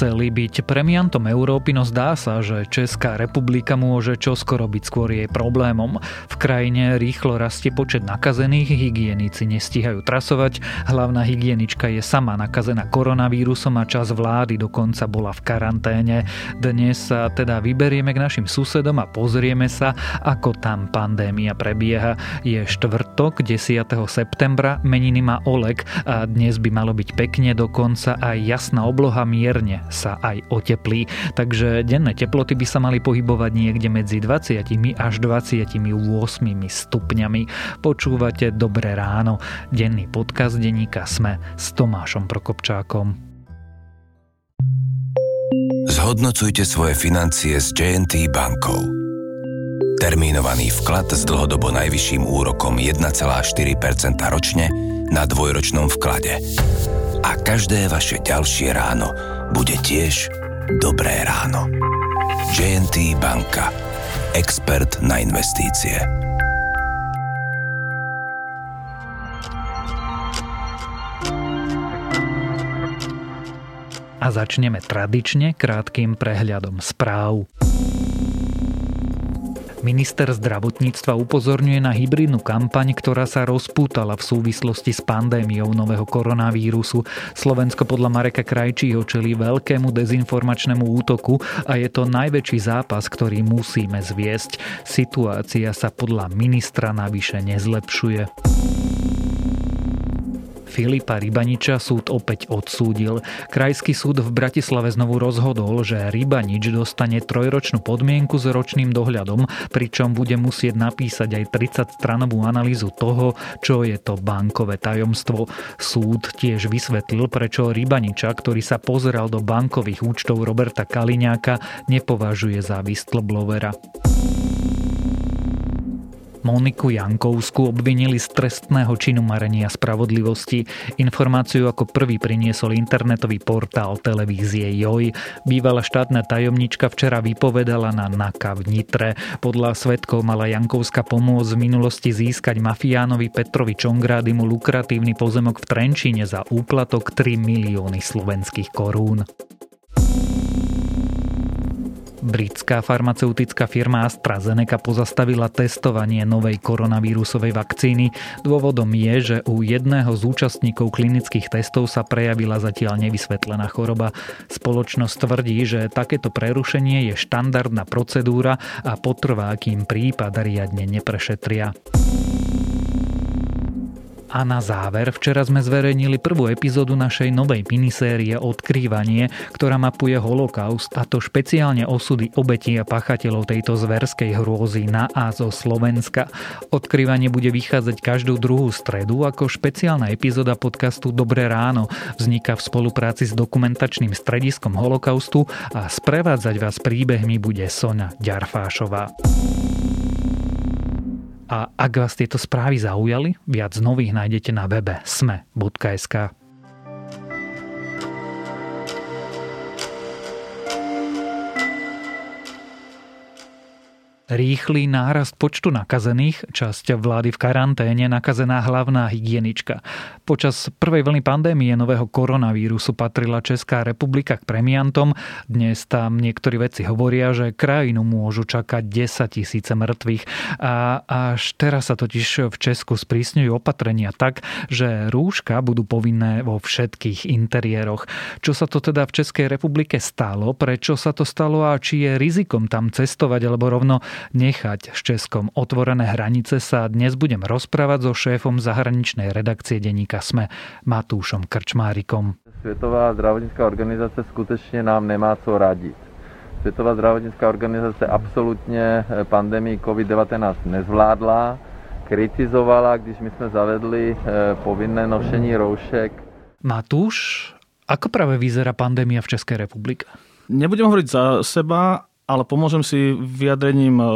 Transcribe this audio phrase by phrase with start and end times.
[0.00, 5.28] chceli byť premiantom Európy, no zdá sa, že Česká republika môže čoskoro byť skôr jej
[5.28, 6.00] problémom.
[6.32, 13.76] V krajine rýchlo rastie počet nakazených, hygienici nestíhajú trasovať, hlavná hygienička je sama nakazená koronavírusom
[13.76, 16.24] a čas vlády dokonca bola v karanténe.
[16.56, 19.92] Dnes sa teda vyberieme k našim susedom a pozrieme sa,
[20.24, 22.16] ako tam pandémia prebieha.
[22.40, 23.84] Je štvrtok 10.
[24.08, 29.89] septembra, meniny má Oleg a dnes by malo byť pekne, dokonca aj jasná obloha mierne
[29.90, 31.04] sa aj oteplí.
[31.36, 34.62] Takže denné teploty by sa mali pohybovať niekde medzi 20
[34.96, 35.76] až 28
[36.70, 37.42] stupňami.
[37.84, 39.42] Počúvate Dobré ráno.
[39.68, 43.30] Denný podcast denníka Sme s Tomášom Prokopčákom.
[45.90, 48.78] Zhodnocujte svoje financie s JNT bankou.
[50.00, 54.72] Termínovaný vklad s dlhodobo najvyšším úrokom 1,4% ročne
[55.10, 56.40] na dvojročnom vklade.
[57.20, 59.12] A každé vaše ďalšie ráno
[59.52, 60.32] bude tiež
[60.80, 61.68] dobré ráno.
[62.56, 63.68] JNT Banka.
[64.32, 66.00] Expert na investície.
[74.20, 77.48] A začneme tradične krátkým prehľadom správ.
[79.80, 87.02] Minister zdravotníctva upozorňuje na hybridnú kampaň, ktorá sa rozpútala v súvislosti s pandémiou nového koronavírusu.
[87.32, 94.04] Slovensko podľa Mareka Krajčího čelí veľkému dezinformačnému útoku a je to najväčší zápas, ktorý musíme
[94.04, 94.60] zviesť.
[94.84, 98.99] Situácia sa podľa ministra navyše nezlepšuje.
[100.70, 103.18] Filipa Rybaniča súd opäť odsúdil.
[103.50, 110.14] Krajský súd v Bratislave znovu rozhodol, že Rybanič dostane trojročnú podmienku s ročným dohľadom, pričom
[110.14, 115.50] bude musieť napísať aj 30-stranovú analýzu toho, čo je to bankové tajomstvo.
[115.76, 121.58] Súd tiež vysvetlil, prečo Rybaniča, ktorý sa pozeral do bankových účtov Roberta Kaliňáka,
[121.90, 123.74] nepovažuje za whistleblowera.
[126.50, 130.66] Moniku Jankovsku obvinili z trestného činu marenia spravodlivosti.
[130.98, 135.14] Informáciu ako prvý priniesol internetový portál televízie JOJ.
[135.46, 139.10] Bývalá štátna tajomnička včera vypovedala na NAKA v Nitre.
[139.38, 146.26] Podľa svetkov mala Jankovska pomôcť v minulosti získať mafiánovi Petrovi Čongrádimu lukratívny pozemok v Trenčíne
[146.26, 149.22] za úplatok 3 milióny slovenských korún.
[152.20, 158.12] Britská farmaceutická firma AstraZeneca pozastavila testovanie novej koronavírusovej vakcíny.
[158.44, 164.12] Dôvodom je, že u jedného z účastníkov klinických testov sa prejavila zatiaľ nevysvetlená choroba.
[164.52, 171.72] Spoločnosť tvrdí, že takéto prerušenie je štandardná procedúra a potrvá, kým prípad riadne neprešetria.
[174.30, 180.94] A na záver, včera sme zverejnili prvú epizódu našej novej minisérie Odkrývanie, ktorá mapuje holokaust
[180.94, 186.30] a to špeciálne osudy obetí a pachateľov tejto zverskej hrôzy na a zo Slovenska.
[186.70, 191.90] Odkrývanie bude vychádzať každú druhú stredu ako špeciálna epizóda podcastu Dobré ráno.
[192.14, 199.10] Vzniká v spolupráci s dokumentačným strediskom holokaustu a sprevádzať vás príbehmi bude Sonia Ďarfášová.
[201.50, 206.39] A ak vás tieto správy zaujali, viac nových nájdete na webe sme.sk.
[214.30, 219.82] Rýchly nárast počtu nakazených, časť vlády v karanténe, nakazená hlavná hygienička.
[220.22, 225.18] Počas prvej vlny pandémie nového koronavírusu patrila Česká republika k premiantom.
[225.50, 230.22] Dnes tam niektorí veci hovoria, že krajinu môžu čakať 10 tisíce mŕtvych.
[230.62, 236.62] A až teraz sa totiž v Česku sprísňujú opatrenia tak, že rúška budú povinné vo
[236.62, 238.06] všetkých interiéroch.
[238.46, 242.14] Čo sa to teda v Českej republike stalo, prečo sa to stalo a či je
[242.14, 243.98] rizikom tam cestovať alebo rovno
[244.36, 250.48] nechať s Českom otvorené hranice sa dnes budem rozprávať so šéfom zahraničnej redakcie denníka SME
[250.84, 252.36] Matúšom Krčmárikom.
[252.60, 255.96] Světová zdravotnická organizace skutečně nám nemá co radit.
[256.60, 261.58] Světová zdravotnická organizace absolutně pandemii COVID-19 nezvládla,
[262.04, 266.12] kritizovala, když my jsme zavedli eh, povinné nošení roušek.
[266.60, 267.48] Matúš,
[267.88, 270.04] ako práve vyzerá pandémia v Českej republike?
[270.50, 274.06] Nebudem hovoriť za seba, ale pomôžem si vyjadrením e,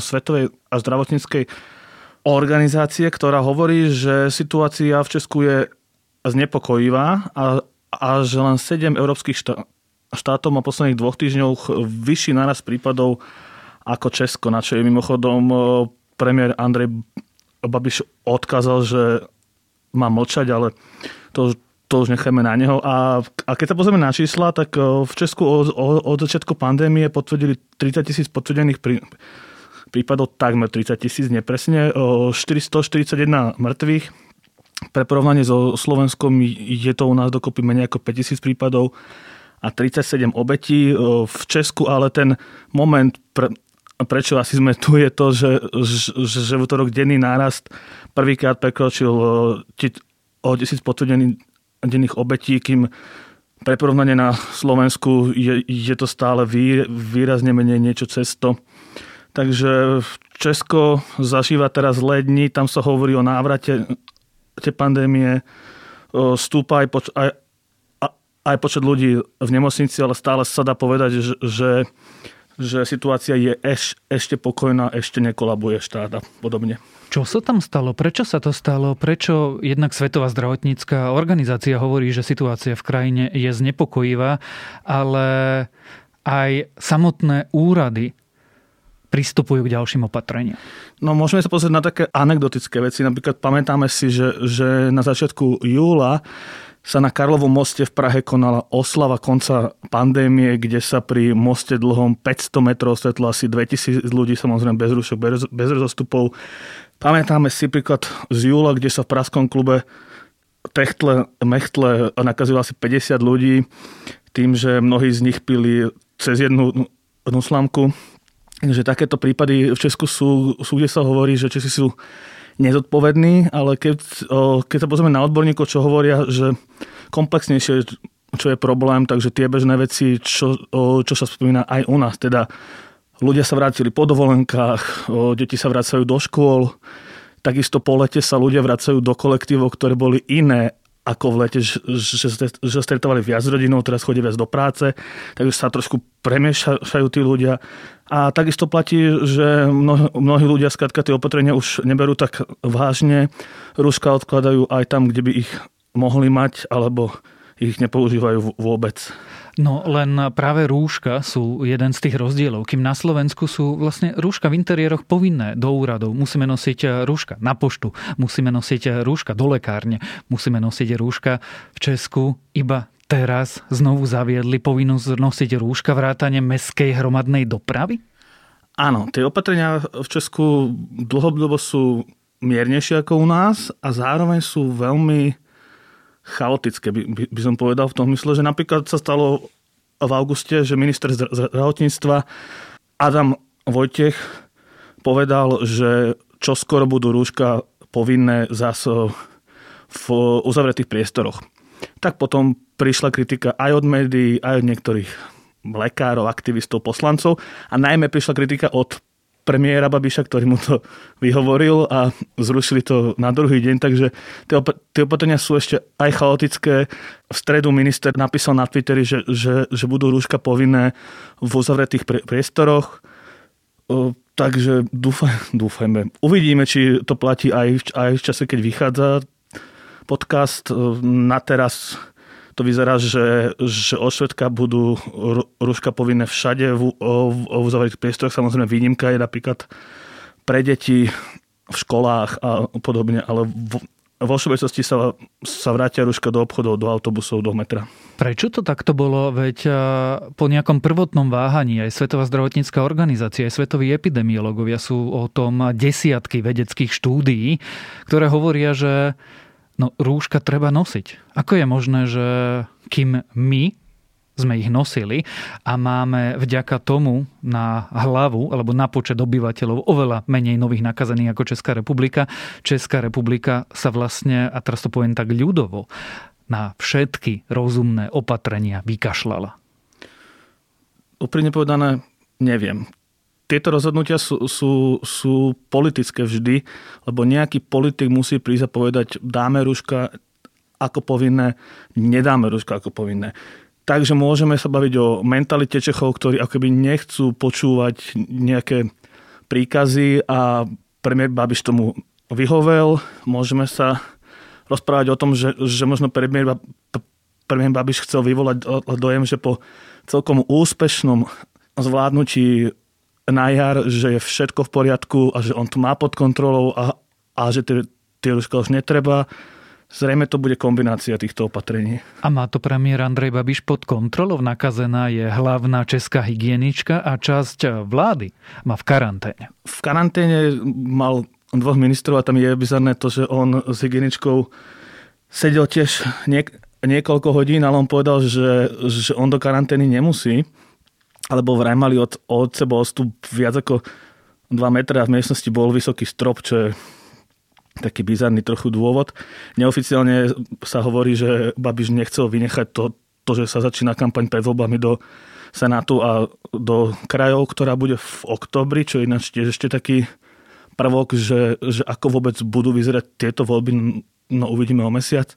[0.00, 1.44] Svetovej a zdravotníckej
[2.24, 5.68] organizácie, ktorá hovorí, že situácia v Česku je
[6.24, 7.60] znepokojivá a,
[7.92, 9.44] a že len 7 európskych
[10.16, 13.20] štátov má posledných dvoch týždňoch vyšší naraz prípadov
[13.84, 15.56] ako Česko, na čo je mimochodom e,
[16.16, 16.88] premiér Andrej
[17.60, 19.02] Babiš odkázal, že
[19.92, 20.72] má mlčať, ale
[21.36, 21.52] to,
[21.94, 22.82] to už necháme na neho.
[22.82, 25.70] A, a keď sa pozrieme na čísla, tak v Česku od,
[26.02, 28.98] od začiatku pandémie potvrdili 30 tisíc potvrdených prí,
[29.94, 34.04] prípadov, takmer 30 tisíc, nepresne, 441 mŕtvych.
[34.90, 38.90] Pre porovnanie so Slovenskom je to u nás dokopy menej ako 5 tisíc prípadov
[39.62, 40.90] a 37 obetí.
[41.30, 42.34] V Česku ale ten
[42.74, 43.54] moment, pre,
[44.02, 47.70] prečo asi sme tu, je to, že, že, že v útorok denný nárast
[48.18, 49.14] prvýkrát prekročil
[50.42, 51.53] o tisíc potvrdených
[51.86, 52.88] denných obetí, kým
[53.64, 58.60] pre porovnanie na Slovensku je, je to stále vý, výrazne menej niečo cesto.
[59.34, 60.04] Takže
[60.38, 63.88] Česko zažíva teraz zlé dni, tam sa hovorí o návrate
[64.60, 65.42] tej pandémie,
[66.38, 67.34] stúpa aj, poč- aj,
[68.46, 71.70] aj počet ľudí v nemocnici, ale stále sa dá povedať, že, že,
[72.58, 76.78] že situácia je eš, ešte pokojná, ešte nekolabuje štát a podobne.
[77.10, 77.94] Čo sa tam stalo?
[77.94, 78.98] Prečo sa to stalo?
[78.98, 84.42] Prečo jednak Svetová zdravotnícká organizácia hovorí, že situácia v krajine je znepokojivá,
[84.82, 85.26] ale
[86.26, 88.18] aj samotné úrady
[89.14, 90.58] pristupujú k ďalším opatreniam?
[90.98, 93.06] No môžeme sa pozrieť na také anekdotické veci.
[93.06, 96.26] Napríklad pamätáme si, že, že na začiatku júla
[96.84, 102.12] sa na Karlovom moste v Prahe konala oslava konca pandémie, kde sa pri moste dlhom
[102.20, 106.36] 500 metrov stretlo asi 2000 ľudí, samozrejme bez rúšok, bez, bez rozostupov.
[107.00, 109.88] Pamätáme si príklad z júla, kde sa v Praskom klube
[110.76, 113.64] Techtle, Mechtle nakazilo asi 50 ľudí
[114.36, 115.88] tým, že mnohí z nich pili
[116.20, 116.68] cez jednu,
[117.24, 117.96] jednu slamku
[118.62, 121.92] že takéto prípady v Česku sú, sú kde sa hovorí, že Česi sú
[122.58, 123.98] nezodpovední, ale keď,
[124.70, 126.54] keď sa pozrieme na odborníkov, čo hovoria, že
[127.10, 127.86] komplexnejšie,
[128.34, 130.58] čo je problém, takže tie bežné veci, čo,
[131.02, 132.46] čo sa spomína aj u nás, teda
[133.22, 136.74] ľudia sa vrátili po dovolenkách, deti sa vracajú do škôl,
[137.46, 140.74] takisto po lete sa ľudia vracajú do kolektívov, ktoré boli iné
[141.04, 141.84] ako v lete, že,
[142.64, 144.96] že stretovali viac rodinou, teraz chodia viac do práce,
[145.36, 147.60] takže sa trošku premiešajú tí ľudia.
[148.12, 153.32] A takisto platí, že mnoho, mnohí ľudia skrátka tie opatrenia už neberú tak vážne,
[153.80, 155.50] rúška odkladajú aj tam, kde by ich
[155.96, 157.16] mohli mať, alebo
[157.56, 159.14] ich nepoužívajú vôbec.
[159.54, 162.66] No len práve rúška sú jeden z tých rozdielov.
[162.66, 166.10] Kým na Slovensku sú vlastne rúška v interiéroch povinné do úradov.
[166.10, 171.38] Musíme nosiť rúška na poštu, musíme nosiť rúška do lekárne, musíme nosiť rúška
[171.70, 178.00] v Česku iba teraz znovu zaviedli povinnosť nosiť rúška vrátane meskej hromadnej dopravy?
[178.74, 182.02] Áno, tie opatrenia v Česku dlhodobo sú
[182.42, 185.38] miernejšie ako u nás a zároveň sú veľmi
[186.24, 189.46] chaotické, by, by, by som povedal v tom mysle, že napríklad sa stalo
[190.00, 192.26] v auguste, že minister zdravotníctva
[192.98, 194.16] Adam Vojtech
[195.04, 199.12] povedal, že čo skoro budú rúška povinné zase
[199.88, 200.04] v
[200.42, 201.44] uzavretých priestoroch.
[202.00, 205.10] Tak potom prišla kritika aj od médií, aj od niektorých
[205.64, 207.40] lekárov, aktivistov, poslancov
[207.72, 209.00] a najmä prišla kritika od
[209.44, 210.80] premiéra Babiša, ktorý mu to
[211.20, 212.10] vyhovoril a
[212.40, 214.10] zrušili to na druhý deň, takže
[214.48, 216.88] tie, op- tie opatrenia sú ešte aj chaotické.
[217.28, 220.96] V stredu minister napísal na Twitteri, že, že, že budú rúška povinné
[221.44, 223.04] v uzavretých priestoroch.
[223.92, 226.08] O, takže dúfaj, dúfajme.
[226.24, 229.08] Uvidíme, či to platí aj, aj v čase, keď vychádza
[230.08, 230.72] podcast.
[231.04, 232.00] Na teraz
[232.54, 234.94] to vyzerá, že, že od Švedka budú
[235.58, 238.34] rúška povinné všade v, v, v uzavretých priestoroch.
[238.34, 239.66] Samozrejme výnimka je napríklad
[240.46, 241.10] pre deti
[241.64, 243.82] v školách a podobne, ale v,
[244.22, 247.90] vo všeobecnosti sa, sa vrátia rúška do obchodov, do autobusov, do metra.
[248.14, 249.34] Prečo to takto bolo?
[249.34, 249.66] Veď
[250.38, 256.38] po nejakom prvotnom váhaní aj Svetová zdravotnícká organizácia, aj svetoví epidemiológovia sú o tom desiatky
[256.38, 257.58] vedeckých štúdií,
[258.06, 259.18] ktoré hovoria, že
[259.74, 261.34] No rúška treba nosiť.
[261.34, 262.26] Ako je možné, že
[262.92, 263.64] kým my
[264.34, 265.22] sme ich nosili
[265.62, 271.42] a máme vďaka tomu na hlavu alebo na počet obyvateľov oveľa menej nových nakazených ako
[271.54, 272.26] Česká republika.
[272.66, 275.86] Česká republika sa vlastne, a teraz to poviem tak ľudovo,
[276.50, 279.54] na všetky rozumné opatrenia vykašľala.
[281.22, 282.02] Úprimne povedané,
[282.42, 282.90] neviem
[283.44, 286.64] tieto rozhodnutia sú, sú, sú politické vždy,
[287.04, 290.16] lebo nejaký politik musí prísť a povedať, dáme rúška
[290.80, 291.54] ako povinné,
[291.92, 293.36] nedáme rúška ako povinné.
[293.84, 298.88] Takže môžeme sa baviť o mentalite Čechov, ktorí akoby nechcú počúvať nejaké
[299.52, 300.64] príkazy a
[301.04, 301.92] premiér Babiš tomu
[302.32, 302.96] vyhovel.
[303.28, 304.00] Môžeme sa
[304.72, 306.56] rozprávať o tom, že, že možno premiér,
[307.44, 308.64] premiér Babiš chcel vyvolať
[308.96, 309.60] dojem, že po
[310.08, 311.28] celkom úspešnom
[311.76, 312.72] zvládnutí
[313.30, 317.00] na jar, že je všetko v poriadku a že on to má pod kontrolou a,
[317.36, 317.88] a že tie,
[318.20, 319.24] tie rúška už netreba.
[319.94, 322.02] Zrejme to bude kombinácia týchto opatrení.
[322.24, 324.42] A má to premiér Andrej Babiš pod kontrolou?
[324.42, 328.34] Nakazená je hlavná česká hygienička a časť vlády
[328.66, 329.44] má v karanténe.
[329.62, 334.50] V karanténe mal dvoch ministrov a tam je bizarné to, že on s hygieničkou
[335.30, 340.42] sedel tiež niek- niekoľko hodín, ale on povedal, že, že on do karantény nemusí,
[341.32, 343.80] alebo vraj mali od, od seba odstup viac ako
[344.52, 346.68] 2 metre a v miestnosti bol vysoký strop, čo je
[347.80, 349.10] taký bizarný trochu dôvod.
[349.58, 350.30] Neoficiálne
[350.62, 352.94] sa hovorí, že Babiš nechcel vynechať to,
[353.26, 355.00] to, že sa začína kampaň pred voľbami do
[355.54, 360.06] Senátu a do krajov, ktorá bude v oktobri, čo je ináč tiež ešte taký
[360.74, 364.02] prvok, že, že ako vôbec budú vyzerať tieto voľby,
[364.34, 365.30] no uvidíme o mesiac.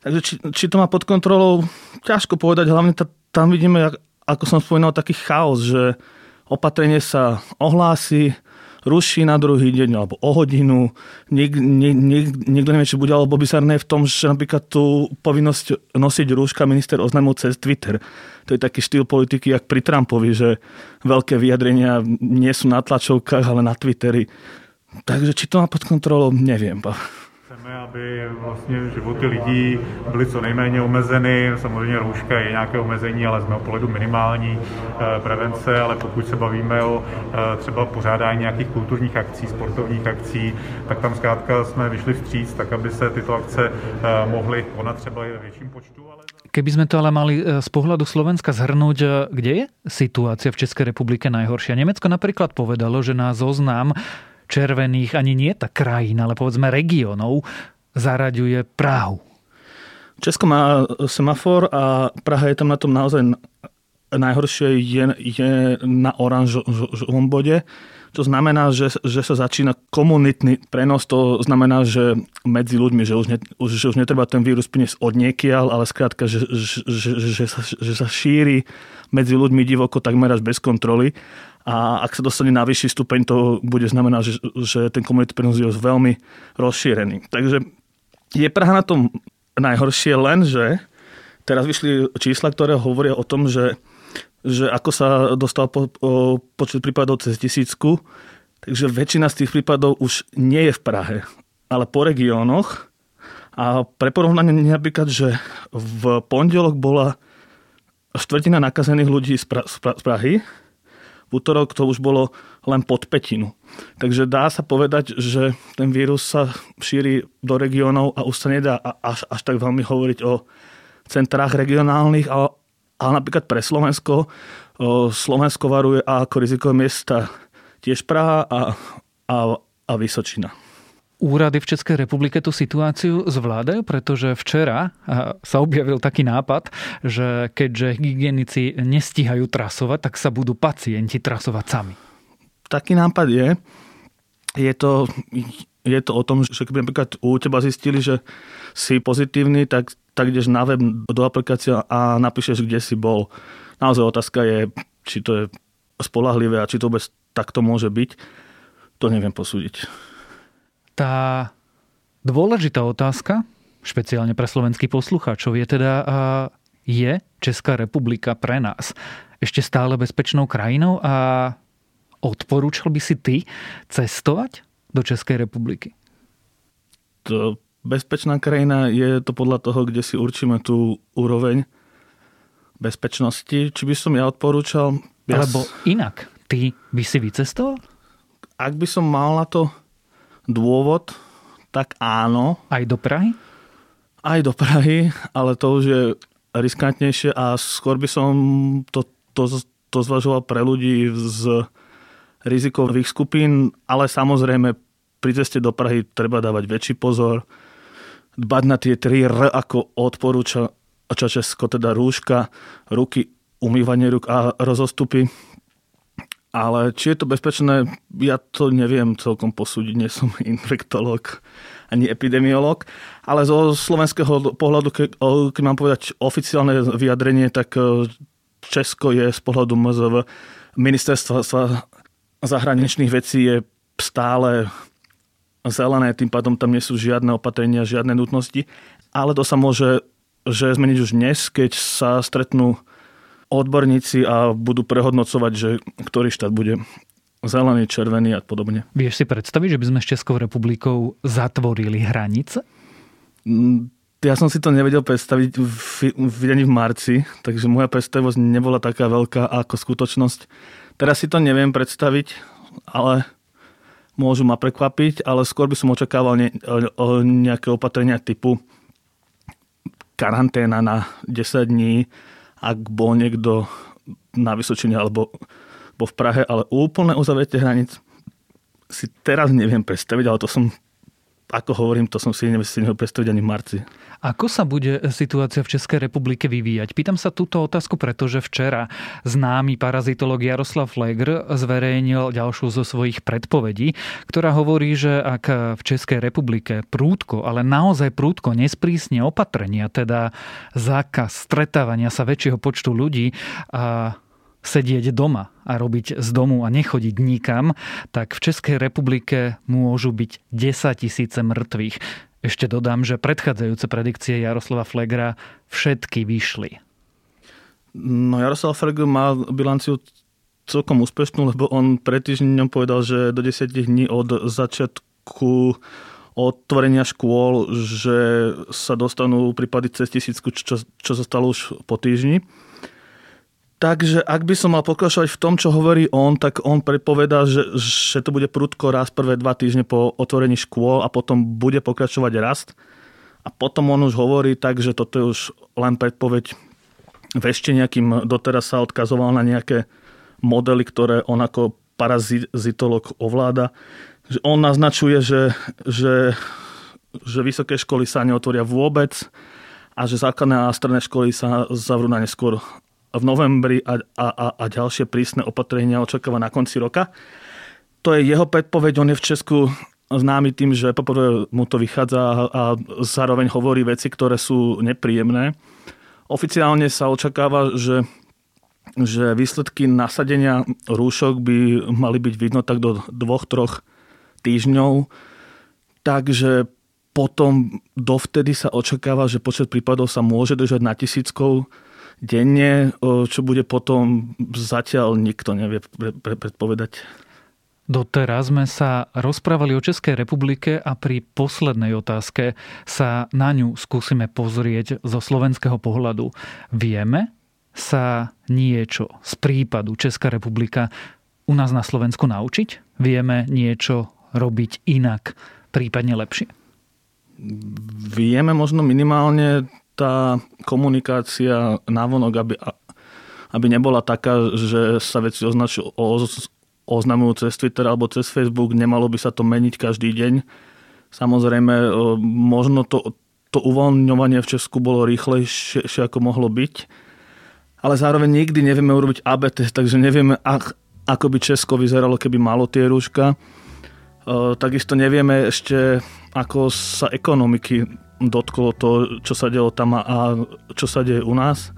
[0.00, 1.64] Takže či, či to má pod kontrolou,
[2.08, 3.92] ťažko povedať, hlavne ta, tam vidíme,
[4.24, 5.96] ako som spomínal, taký chaos, že
[6.48, 8.36] opatrenie sa ohlási,
[8.84, 10.92] ruší na druhý deň alebo o hodinu.
[11.32, 15.96] Nik, nik, nik, nikto nevie, či bude alebo bizarné v tom, že napríklad tú povinnosť
[15.96, 17.98] nosiť rúška minister oznámil cez Twitter.
[18.44, 20.60] To je taký štýl politiky, jak pri Trumpovi, že
[21.02, 24.28] veľké vyjadrenia nie sú na tlačovkách, ale na Twitteri.
[25.08, 26.84] Takže či to má pod kontrolou, neviem
[27.94, 29.78] aby vlastně životy lidí
[30.10, 31.52] byly co nejméně omezeny.
[31.56, 36.36] Samozřejmě rouška je nějaké omezení, ale z mého pohledu minimální eh, prevence, ale pokud se
[36.36, 40.54] bavíme o eh, třeba pořádání nějakých kulturních akcí, sportovních akcí,
[40.88, 45.26] tak tam zkrátka jsme vyšli vstříc, tak aby se tyto akce eh, mohly konat třeba
[45.26, 46.02] i ve větším počtu.
[46.10, 46.22] Ale...
[46.54, 51.26] Keby sme to ale mali z pohľadu Slovenska zhrnúť, kde je situácia v Českej republike
[51.26, 51.74] najhoršia?
[51.74, 53.90] Nemecko napríklad povedalo, že na zoznam
[54.46, 57.42] červených ani nie tá krajín, ale povedzme regiónov
[57.94, 59.22] zaraďuje Prahu.
[60.22, 63.34] Česko má semafor a Praha je tam na tom naozaj
[64.18, 65.50] najhoršie je, je
[65.82, 67.66] na oranžovom bode.
[68.14, 71.02] To znamená, že, že sa začína komunitný prenos.
[71.10, 72.14] To znamená, že
[72.46, 76.30] medzi ľuďmi, že už, ne, že už netreba ten vírus priniesť od niekiaľ, ale skrátka,
[76.30, 78.70] že, že, že, že, sa, že sa šíri
[79.10, 81.10] medzi ľuďmi divoko takmer až bez kontroly.
[81.66, 83.36] A ak sa dostane na vyšší stupeň, to
[83.66, 84.32] bude znamenať, že,
[84.62, 86.14] že ten komunitný prenos je veľmi
[86.54, 87.26] rozšírený.
[87.34, 87.66] Takže
[88.32, 89.12] je Praha na tom
[89.58, 90.80] najhoršie len, že
[91.44, 93.76] teraz vyšli čísla, ktoré hovoria o tom, že,
[94.42, 98.00] že ako sa dostal po, po, počet prípadov cez tisícku,
[98.64, 101.16] takže väčšina z tých prípadov už nie je v Prahe,
[101.68, 102.90] ale po regiónoch.
[103.54, 105.38] A pre porovnanie napríklad, že
[105.70, 107.14] v pondelok bola
[108.18, 110.34] štvrtina nakazených ľudí z, pra, z Prahy,
[111.34, 112.30] útorok to už bolo
[112.64, 113.58] len pod petinu.
[113.98, 118.78] Takže dá sa povedať, že ten vírus sa šíri do regiónov a už sa nedá
[119.02, 120.46] až, až tak veľmi hovoriť o
[121.10, 122.54] centrách regionálnych, ale,
[123.02, 124.30] ale napríklad pre Slovensko
[125.10, 127.30] Slovensko varuje a ako rizikové miesta
[127.78, 128.60] tiež Praha a,
[129.30, 129.36] a,
[129.86, 130.50] a Vysočina.
[131.24, 134.92] Úrady v Českej republike tú situáciu zvládajú, pretože včera
[135.40, 136.68] sa objavil taký nápad,
[137.00, 141.96] že keďže hygienici nestíhajú trasovať, tak sa budú pacienti trasovať sami.
[142.68, 143.48] Taký nápad je.
[144.60, 145.08] Je to,
[145.88, 148.20] je to o tom, že keby napríklad u teba zistili, že
[148.76, 153.32] si pozitívny, tak, tak ideš na web do aplikácie a napíšeš, kde si bol.
[153.80, 154.58] Naozaj otázka je,
[155.08, 155.44] či to je
[156.04, 158.10] spolahlivé a či to vôbec takto môže byť.
[159.00, 159.88] To neviem posúdiť.
[160.94, 161.50] Tá
[162.22, 163.42] dôležitá otázka,
[163.82, 165.92] špeciálne pre slovenských poslucháčov, je teda,
[166.86, 168.96] je Česká republika pre nás
[169.44, 171.52] ešte stále bezpečnou krajinou a
[172.24, 173.36] odporúčal by si ty
[173.92, 174.64] cestovať
[174.96, 175.92] do Českej republiky?
[177.28, 181.68] To bezpečná krajina je to podľa toho, kde si určíme tú úroveň
[182.80, 183.74] bezpečnosti.
[183.74, 184.96] Či by som ja odporúčal...
[185.28, 185.44] Ja...
[185.44, 187.76] Alebo inak, ty by si vycestoval?
[188.56, 189.68] Ak by som mal na to
[190.48, 191.12] dôvod,
[191.74, 192.60] tak áno.
[192.70, 193.34] Aj do Prahy?
[194.24, 196.02] Aj do Prahy, ale to už je
[196.54, 198.32] riskantnejšie a skôr by som
[198.88, 199.50] to, to,
[199.90, 201.66] to zvažoval pre ľudí z
[202.46, 204.76] rizikových skupín, ale samozrejme
[205.18, 207.48] pri ceste do Prahy treba dávať väčší pozor,
[208.36, 210.70] dbať na tie tri R, ako odporúča
[211.14, 212.50] Česko, teda rúška,
[212.90, 213.30] ruky,
[213.62, 215.30] umývanie ruk a rozostupy
[216.54, 217.90] ale či je to bezpečné,
[218.22, 221.42] ja to neviem celkom posúdiť, nie som infektolog
[221.90, 222.86] ani epidemiolog,
[223.26, 224.88] ale zo slovenského pohľadu,
[225.50, 228.06] keď mám povedať oficiálne vyjadrenie, tak e,
[228.64, 230.24] Česko je z pohľadu MZV
[230.78, 231.44] ministerstva
[232.42, 233.56] zahraničných vecí je
[234.00, 234.66] stále
[235.68, 238.66] zelené, tým pádom tam nie sú žiadne opatrenia, žiadne nutnosti,
[239.12, 240.02] ale to sa môže
[240.44, 242.76] že zmeniť už dnes, keď sa stretnú
[243.48, 245.70] odborníci a budú prehodnocovať, že
[246.04, 246.80] ktorý štát bude
[247.44, 248.88] zelený, červený a podobne.
[248.96, 252.64] Vieš si predstaviť, že by sme s Českou republikou zatvorili hranice?
[253.44, 253.92] Mm,
[254.24, 255.60] ja som si to nevedel predstaviť
[256.16, 260.48] v deň v marci, takže moja predstavivosť nebola taká veľká ako skutočnosť.
[260.96, 262.32] Teraz si to neviem predstaviť,
[262.88, 263.28] ale
[264.16, 266.48] môžu ma prekvapiť, ale skôr by som očakával ne,
[267.44, 268.62] nejaké opatrenia typu
[270.14, 272.08] karanténa na 10 dní,
[272.64, 273.68] ak bol niekto
[274.32, 275.28] na Vysočine alebo
[275.94, 278.00] bol v Prahe, ale úplne uzavretie hraníc
[278.88, 280.72] si teraz neviem predstaviť, ale to som
[281.54, 283.78] ako hovorím, to som si neviem predstaviť ani v marci.
[284.24, 286.96] Ako sa bude situácia v Českej republike vyvíjať?
[286.96, 288.88] Pýtam sa túto otázku, pretože včera
[289.28, 293.92] známy parazitolog Jaroslav Flegr zverejnil ďalšiu zo svojich predpovedí,
[294.24, 300.32] ktorá hovorí, že ak v Českej republike prúdko, ale naozaj prúdko nesprísne opatrenia, teda
[300.72, 303.36] zákaz stretávania sa väčšieho počtu ľudí
[304.64, 307.76] sedieť doma a robiť z domu a nechodiť nikam,
[308.10, 311.96] tak v Českej republike môžu byť 10 tisíce mŕtvych.
[312.44, 315.36] Ešte dodám, že predchádzajúce predikcie Jaroslava Flegra
[315.72, 316.80] všetky vyšli.
[317.94, 320.02] No Jaroslav Flegr má bilanciu
[320.66, 325.78] celkom úspešnú, lebo on pred týždňom povedal, že do 10 dní od začiatku
[326.34, 328.18] otvorenia škôl, že
[328.74, 332.42] sa dostanú prípady cez tisícku, čo, čo zostalo už po týždni.
[333.84, 337.76] Takže ak by som mal pokračovať v tom, čo hovorí on, tak on predpovedá, že,
[337.76, 342.32] že to bude prudko raz prvé dva týždne po otvorení škôl a potom bude pokračovať
[342.40, 342.72] rast.
[343.44, 345.40] A potom on už hovorí tak, že toto je už
[345.76, 346.56] len predpoveď
[347.36, 349.84] ešte nejakým doteraz sa odkazoval na nejaké
[350.40, 353.68] modely, ktoré on ako parazitolog ovláda.
[354.32, 355.52] Že on naznačuje, že,
[355.84, 356.32] že,
[357.20, 359.12] že vysoké školy sa neotvoria vôbec
[359.92, 362.64] a že základné a stredné školy sa zavrú na neskôr
[363.14, 367.14] v novembri a, a, a, a ďalšie prísne opatrenia očakáva na konci roka.
[368.04, 369.58] To je jeho predpoveď, on je v Česku
[370.12, 372.62] známy tým, že poprvé mu to vychádza a, a
[373.00, 375.56] zároveň hovorí veci, ktoré sú nepríjemné.
[376.28, 378.04] Oficiálne sa očakáva, že,
[378.96, 381.56] že výsledky nasadenia rúšok by
[381.92, 383.80] mali byť vidno tak do dvoch, troch
[384.44, 385.08] týždňov.
[386.04, 386.68] Takže
[387.16, 391.70] potom dovtedy sa očakáva, že počet prípadov sa môže držať na tisíckov
[392.22, 395.80] denne, čo bude potom zatiaľ nikto nevie
[396.20, 397.02] predpovedať.
[397.84, 402.56] Doteraz sme sa rozprávali o Českej republike a pri poslednej otázke
[402.88, 406.32] sa na ňu skúsime pozrieť zo slovenského pohľadu.
[406.72, 407.36] Vieme
[407.76, 410.88] sa niečo z prípadu Česká republika
[411.44, 412.96] u nás na Slovensku naučiť?
[413.04, 415.36] Vieme niečo robiť inak,
[415.68, 416.48] prípadne lepšie?
[418.16, 422.54] Vieme možno minimálne tá komunikácia návonok, aby,
[423.54, 425.94] aby nebola taká, že sa veci označujú,
[426.84, 430.42] oznamujú cez Twitter alebo cez Facebook, nemalo by sa to meniť každý deň.
[431.14, 431.94] Samozrejme,
[432.26, 433.14] možno to,
[433.54, 436.74] to uvoľňovanie v Česku bolo rýchlejšie, ako mohlo byť,
[437.86, 440.34] ale zároveň nikdy nevieme urobiť AB test, takže nevieme,
[441.06, 443.38] ako by Česko vyzeralo, keby malo tie rúška.
[444.58, 446.00] Takisto nevieme ešte,
[446.34, 447.84] ako sa ekonomiky
[448.20, 450.38] dotklo to, čo sa dialo tam a
[450.74, 451.74] čo sa deje u nás.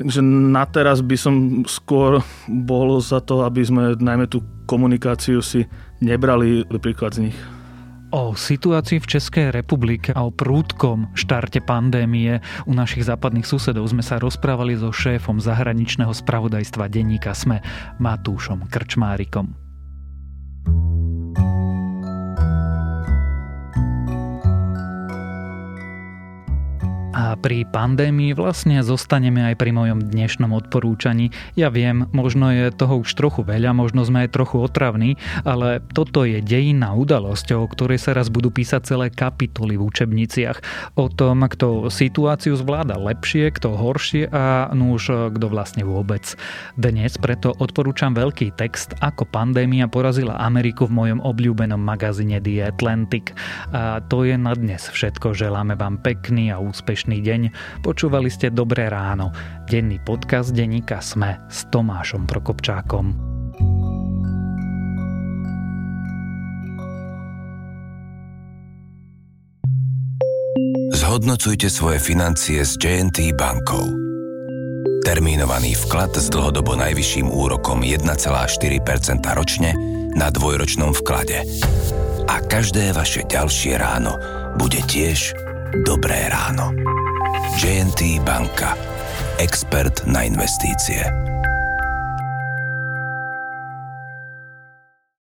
[0.00, 1.34] Takže na teraz by som
[1.68, 5.68] skôr bol za to, aby sme najmä tú komunikáciu si
[6.00, 7.38] nebrali príklad z nich.
[8.10, 14.02] O situácii v Českej republike a o prúdkom štarte pandémie u našich západných susedov sme
[14.02, 17.62] sa rozprávali so šéfom zahraničného spravodajstva denníka SME
[18.02, 19.54] Matúšom Krčmárikom.
[27.40, 31.28] Pri pandémii vlastne zostaneme aj pri mojom dnešnom odporúčaní.
[31.52, 36.24] Ja viem, možno je toho už trochu veľa, možno sme aj trochu otravní, ale toto
[36.24, 40.62] je dejinná udalosť, o ktorej sa raz budú písať celé kapitoly v učebniciach.
[40.96, 46.38] O tom, kto situáciu zvláda lepšie, kto horšie a no kto vlastne vôbec.
[46.76, 53.32] Dnes preto odporúčam veľký text, ako pandémia porazila Ameriku v mojom obľúbenom magazíne The Atlantic.
[53.76, 55.32] A to je na dnes všetko.
[55.32, 57.42] Želáme vám pekný a úspešný dnešný deň.
[57.86, 59.30] Počúvali ste Dobré ráno,
[59.70, 63.30] denný podcast denníka Sme s Tomášom Prokopčákom.
[70.90, 73.86] Zhodnocujte svoje financie s JNT bankou.
[75.06, 78.38] Termínovaný vklad s dlhodobo najvyšším úrokom 1,4%
[79.34, 79.74] ročne
[80.14, 81.42] na dvojročnom vklade.
[82.30, 84.18] A každé vaše ďalšie ráno
[84.54, 85.34] bude tiež
[85.82, 86.70] dobré ráno.
[87.60, 88.72] JNT banka.
[89.36, 91.29] Expert na investície.